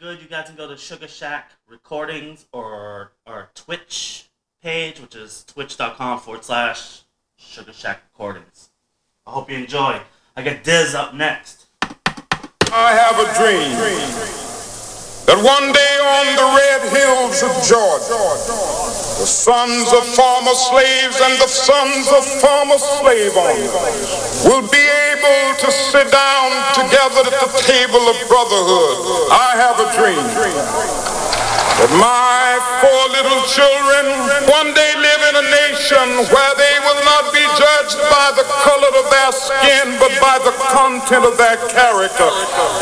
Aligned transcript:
good, 0.00 0.22
you 0.22 0.28
guys 0.28 0.46
can 0.46 0.56
go 0.56 0.66
to 0.66 0.78
Sugar 0.78 1.06
Shack 1.06 1.52
Recordings 1.68 2.46
or 2.54 3.12
our 3.26 3.50
Twitch 3.54 4.30
page, 4.62 4.98
which 4.98 5.14
is 5.14 5.44
twitch.com 5.44 6.20
forward 6.20 6.42
slash 6.42 7.02
Sugar 7.36 7.74
Shack 7.74 8.00
Recordings. 8.10 8.70
I 9.26 9.32
hope 9.32 9.50
you 9.50 9.58
enjoy. 9.58 10.00
I 10.36 10.42
got 10.42 10.64
Diz 10.64 10.94
up 10.94 11.12
next. 11.12 11.66
I 11.82 12.92
have 12.96 13.18
a 13.20 13.28
dream 13.36 13.76
that 15.26 15.36
one 15.44 15.70
day 15.70 15.96
on 16.00 16.32
the 16.34 16.48
red 16.56 16.80
hills 16.96 17.42
of 17.42 17.52
Georgia, 17.68 18.16
the 19.20 19.28
sons 19.28 19.92
of 19.92 20.00
former 20.16 20.56
slaves 20.56 21.20
and 21.20 21.36
the 21.36 21.52
sons 21.52 22.08
of 22.08 22.24
former 22.40 22.80
slave 22.80 23.36
owners 23.36 24.48
will 24.48 24.64
be 24.64 24.80
able 25.12 25.44
to 25.60 25.68
sit 25.68 26.08
down 26.08 26.48
together 26.72 27.28
at 27.28 27.52
the 27.52 27.60
table 27.68 28.00
of 28.08 28.16
brotherhood. 28.32 29.28
I 29.28 29.60
have 29.60 29.76
a 29.76 29.92
dream 29.92 30.24
that 30.24 31.92
my 32.00 32.56
four 32.80 33.04
little 33.12 33.44
children 33.44 34.08
one 34.48 34.72
day 34.72 34.92
live 34.96 35.22
in 35.28 35.34
a 35.36 35.46
nation 35.68 36.24
where 36.32 36.54
they 36.56 36.76
will 36.80 37.04
not 37.04 37.28
be 37.28 37.44
judged 37.60 38.00
by 38.08 38.32
the 38.40 38.48
color 38.64 38.88
of 38.88 39.06
their 39.12 39.32
skin, 39.36 40.00
but 40.00 40.16
by 40.16 40.40
the 40.40 40.56
content 40.72 41.28
of 41.28 41.36
their 41.36 41.60
character. 41.68 42.24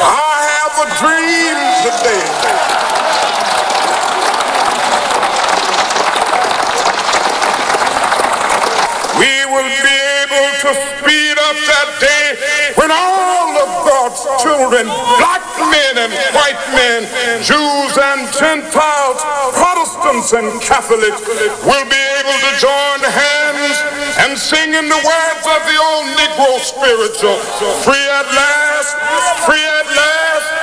I 0.06 0.38
have 0.54 0.74
a 0.86 0.88
dream 1.02 1.58
today. 1.82 2.78
We 9.18 9.37
will 9.48 9.72
be 9.82 9.96
able 10.24 10.48
to 10.62 10.70
speed 11.00 11.36
up 11.40 11.56
that 11.56 11.88
day 12.00 12.26
when 12.76 12.90
all 12.92 13.52
of 13.56 13.70
God's 13.88 14.20
children, 14.44 14.84
black 15.16 15.44
men 15.58 16.08
and 16.08 16.12
white 16.36 16.60
men, 16.76 17.08
Jews 17.40 17.92
and 17.96 18.28
Gentiles, 18.36 19.20
Protestants 19.56 20.32
and 20.36 20.60
Catholics, 20.60 21.22
will 21.64 21.86
be 21.88 22.02
able 22.20 22.36
to 22.36 22.52
join 22.60 22.98
hands 23.04 23.76
and 24.24 24.36
sing 24.36 24.74
in 24.74 24.86
the 24.88 25.00
words 25.00 25.44
of 25.48 25.60
the 25.64 25.76
old 25.80 26.06
Negro 26.18 26.60
spiritual, 26.60 27.38
free 27.86 28.06
at 28.12 28.28
last, 28.34 28.92
free 29.46 29.64
at 29.64 29.88
last. 29.96 30.57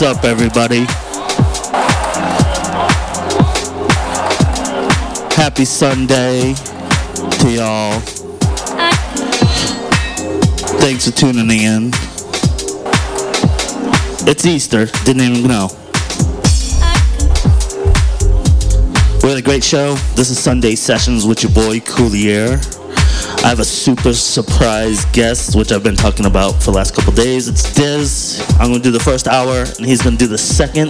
What's 0.00 0.16
up, 0.16 0.24
everybody? 0.24 0.84
Happy 5.34 5.64
Sunday 5.64 6.54
to 6.54 7.50
y'all. 7.50 7.98
Thanks 10.78 11.06
for 11.06 11.16
tuning 11.16 11.50
in. 11.50 11.90
It's 14.28 14.46
Easter, 14.46 14.86
didn't 15.04 15.22
even 15.22 15.48
know. 15.48 15.68
We 19.24 19.30
had 19.30 19.38
a 19.38 19.42
great 19.42 19.64
show. 19.64 19.96
This 20.14 20.30
is 20.30 20.38
Sunday 20.38 20.76
Sessions 20.76 21.26
with 21.26 21.42
your 21.42 21.50
boy 21.50 21.80
Coulier. 21.80 22.77
I 23.44 23.48
have 23.48 23.60
a 23.60 23.64
super 23.64 24.12
surprise 24.12 25.04
guest, 25.06 25.54
which 25.56 25.70
I've 25.70 25.84
been 25.84 25.96
talking 25.96 26.26
about 26.26 26.60
for 26.62 26.72
the 26.72 26.76
last 26.76 26.94
couple 26.94 27.12
days. 27.12 27.48
It's 27.48 27.72
Diz. 27.72 28.44
I'm 28.58 28.70
gonna 28.70 28.80
do 28.80 28.90
the 28.90 29.00
first 29.00 29.28
hour, 29.28 29.64
and 29.78 29.86
he's 29.86 30.02
gonna 30.02 30.16
do 30.16 30.26
the 30.26 30.36
second. 30.36 30.88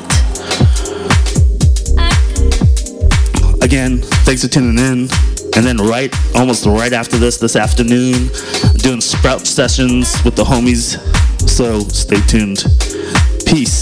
Again, 3.62 3.98
thanks 4.25 4.42
for 4.42 4.48
tuning 4.48 4.78
in. 4.78 5.09
And 5.56 5.66
then 5.66 5.76
right, 5.76 6.14
almost 6.34 6.64
right 6.64 6.92
after 6.92 7.19
this, 7.19 7.36
this 7.36 7.54
afternoon, 7.54 8.31
I'm 8.65 8.76
doing 8.76 9.00
Sprout 9.00 9.47
sessions 9.47 10.16
with 10.25 10.34
the 10.34 10.44
homies. 10.44 10.97
So 11.48 11.80
stay 11.80 12.20
tuned. 12.22 12.65
Peace. 13.47 13.78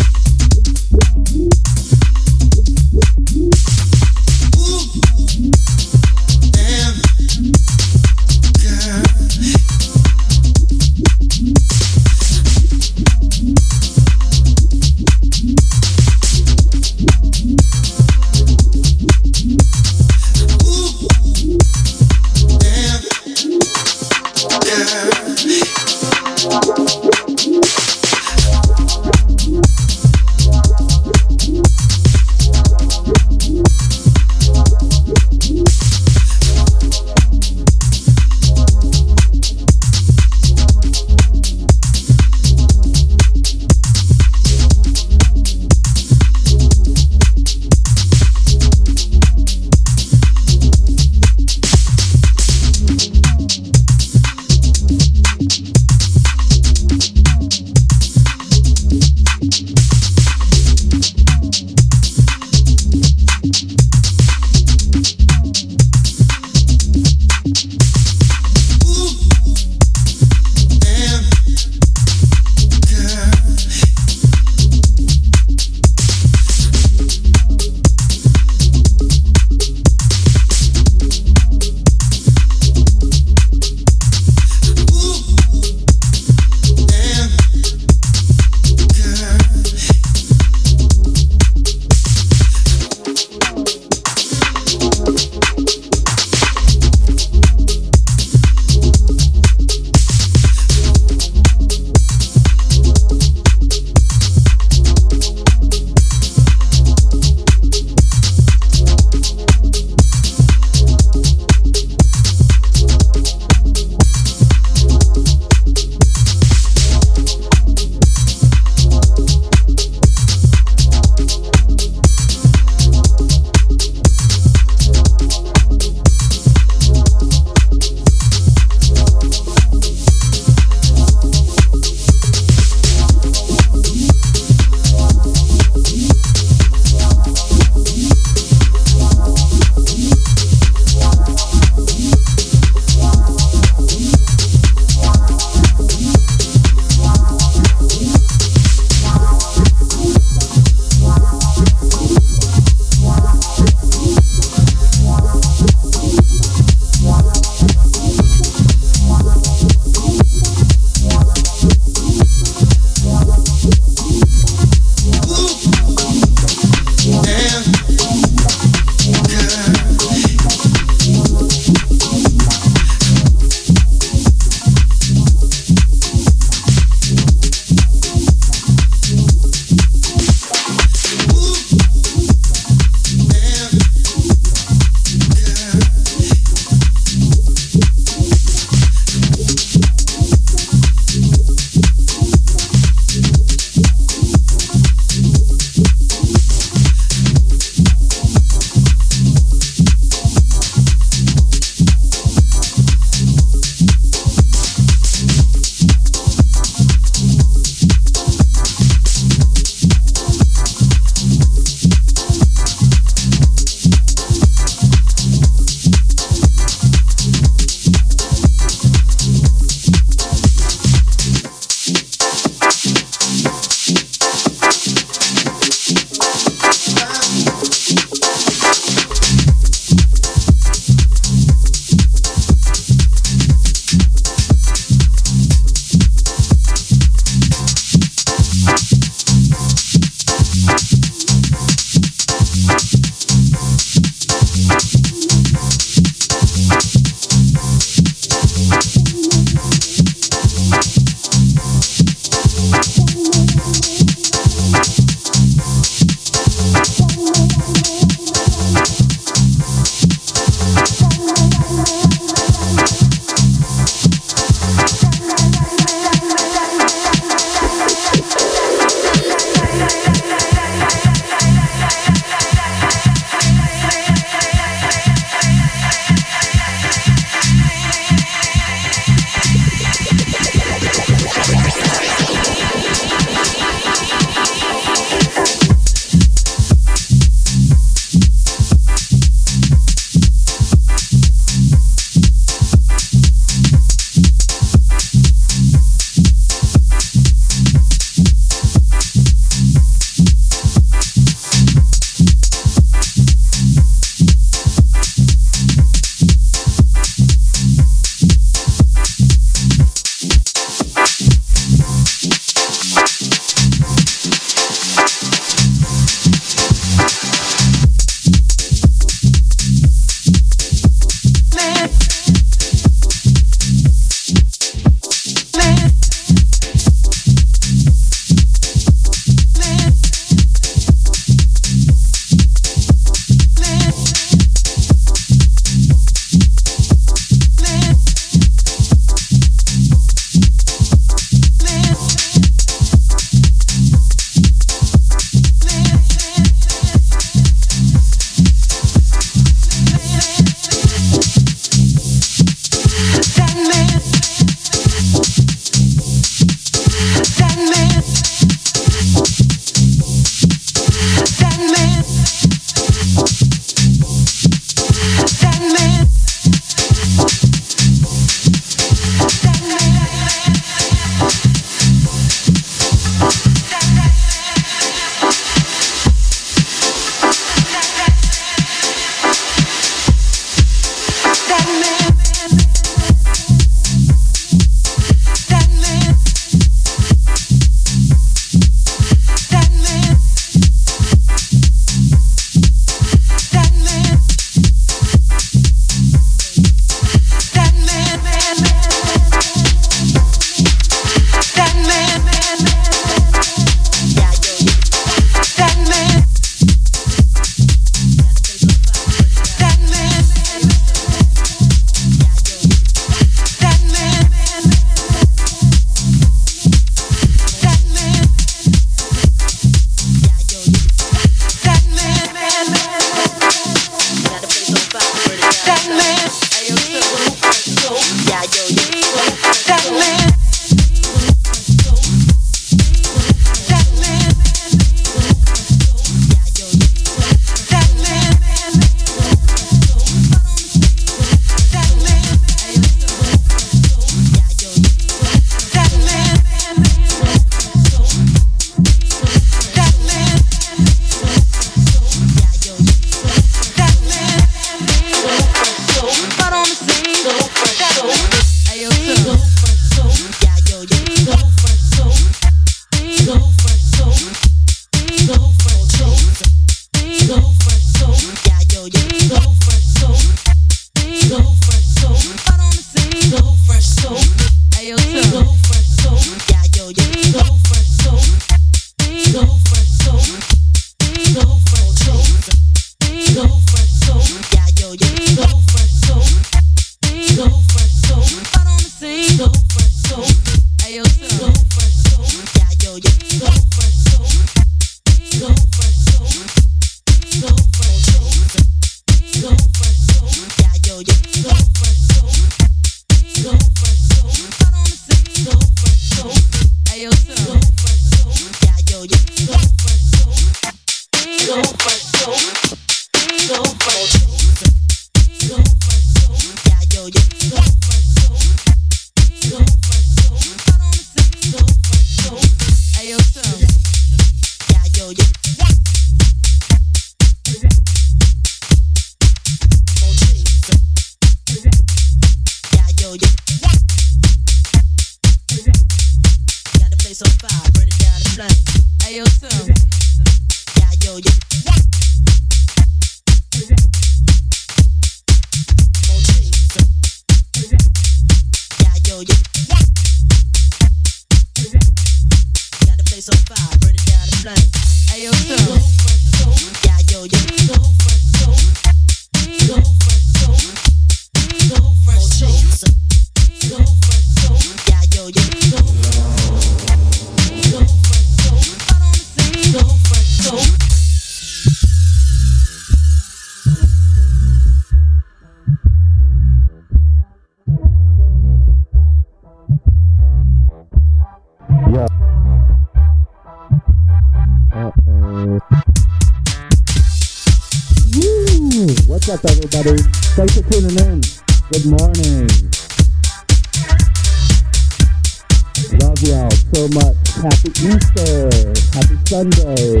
much. 596.88 597.16
Happy 597.42 597.70
Easter. 597.82 598.50
Happy 598.94 599.16
Sunday. 599.26 600.00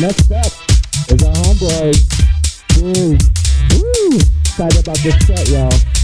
Next 0.00 0.30
up 0.32 0.52
is 1.10 1.22
our 1.22 1.34
homeboy. 1.34 1.92
Woo. 2.80 3.16
Woo. 3.76 4.18
Excited 4.40 4.86
about 4.86 4.98
this 4.98 5.26
set, 5.26 5.48
y'all. 5.48 6.01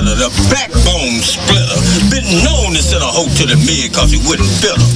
the 0.00 0.32
backbone 0.48 1.20
splitter. 1.20 1.76
Been 2.08 2.24
known 2.40 2.72
to 2.72 2.80
send 2.80 3.02
a 3.02 3.06
hoe 3.06 3.28
to 3.28 3.44
the 3.44 3.56
mid 3.60 3.92
cause 3.92 4.10
he 4.10 4.16
wouldn't 4.24 4.48
bitter. 4.64 4.91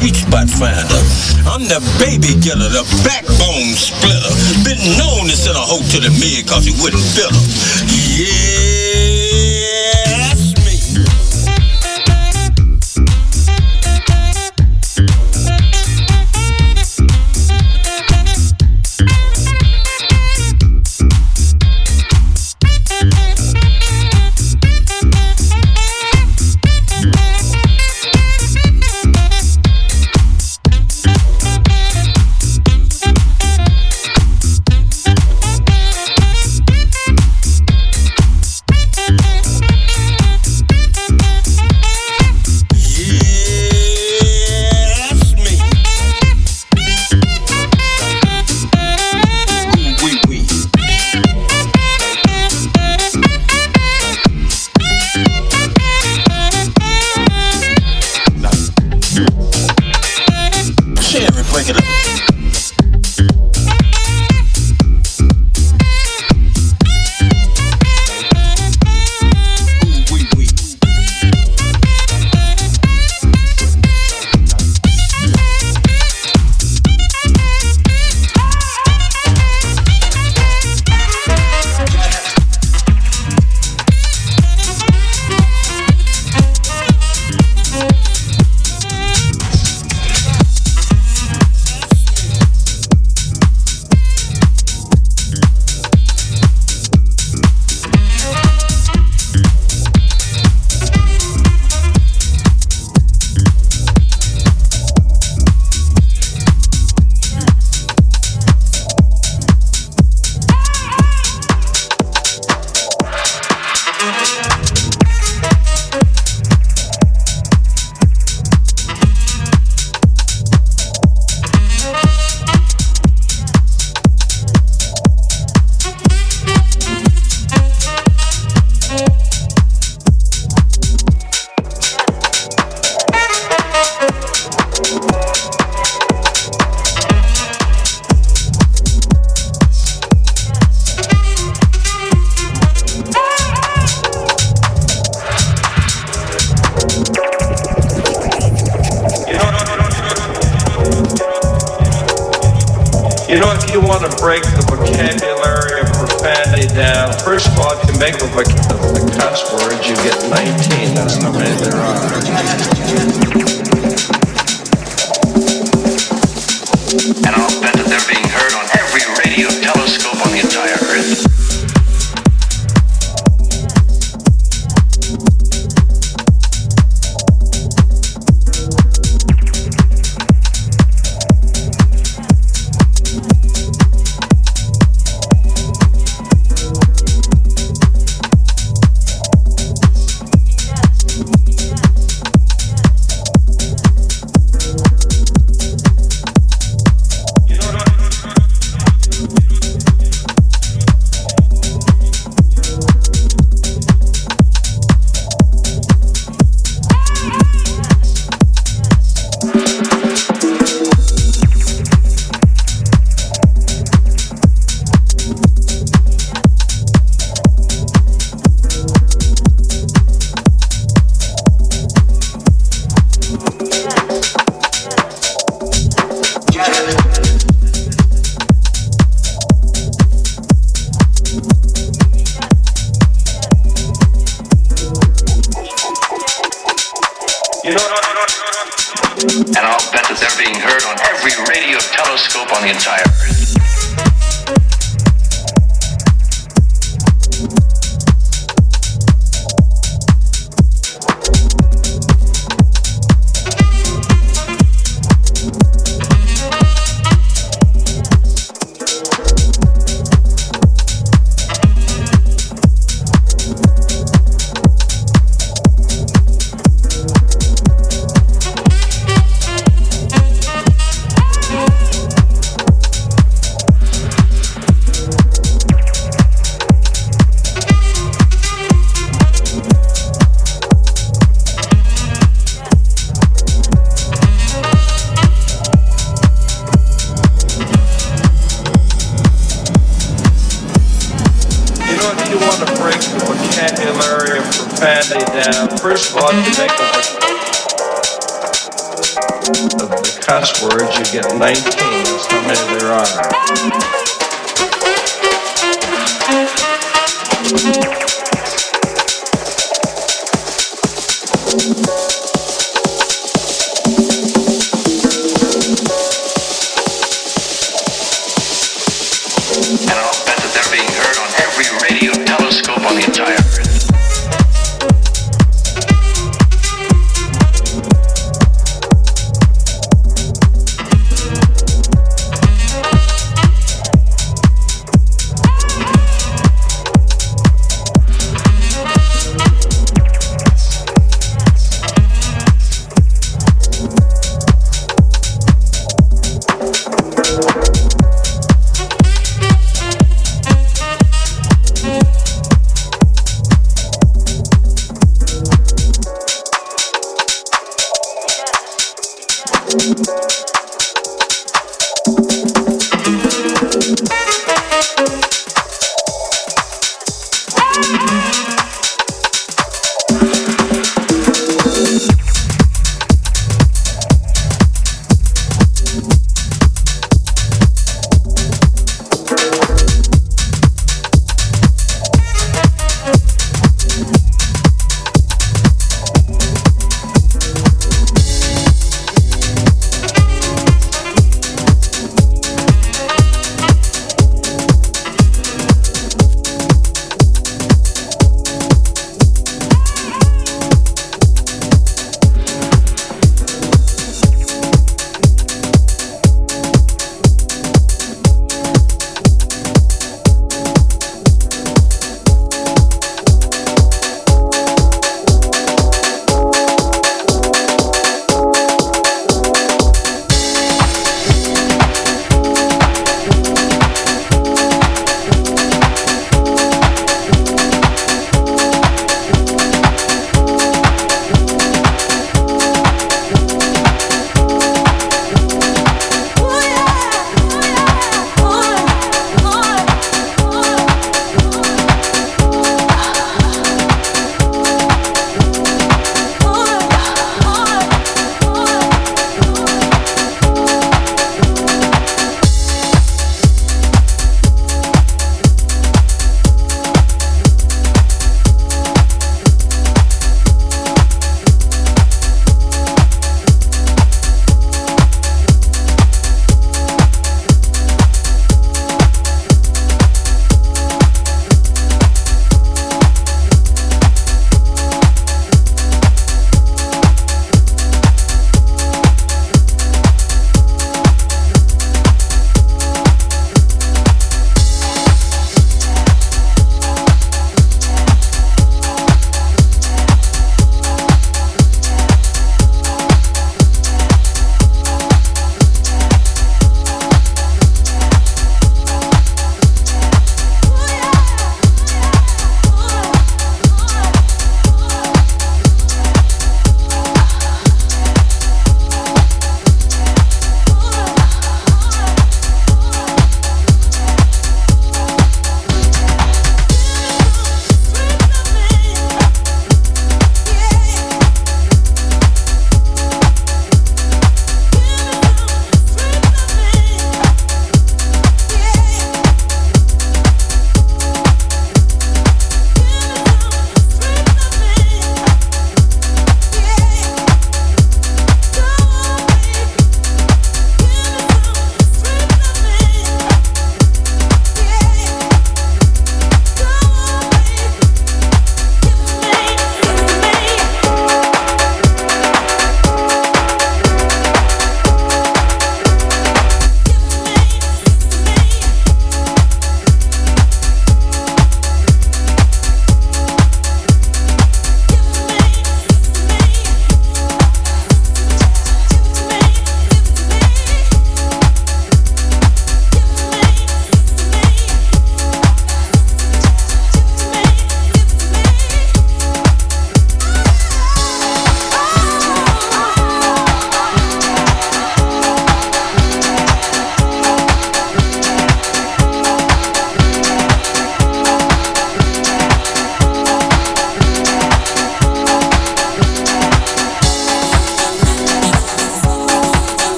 sweet 0.00 0.16
spot 0.16 0.48
finder. 0.48 1.00
I'm 1.44 1.68
the 1.68 1.80
baby 2.00 2.32
killer, 2.40 2.72
the 2.72 2.84
backbone 3.04 3.76
splitter. 3.76 4.32
Been 4.64 4.80
known 4.96 5.28
to 5.28 5.36
send 5.36 5.56
a 5.56 5.60
hoe 5.60 5.84
to 5.92 5.98
the 6.00 6.08
mid 6.16 6.48
cause 6.48 6.64
you 6.64 6.72
wouldn't 6.80 7.04
fill 7.12 7.28
her. 7.28 7.89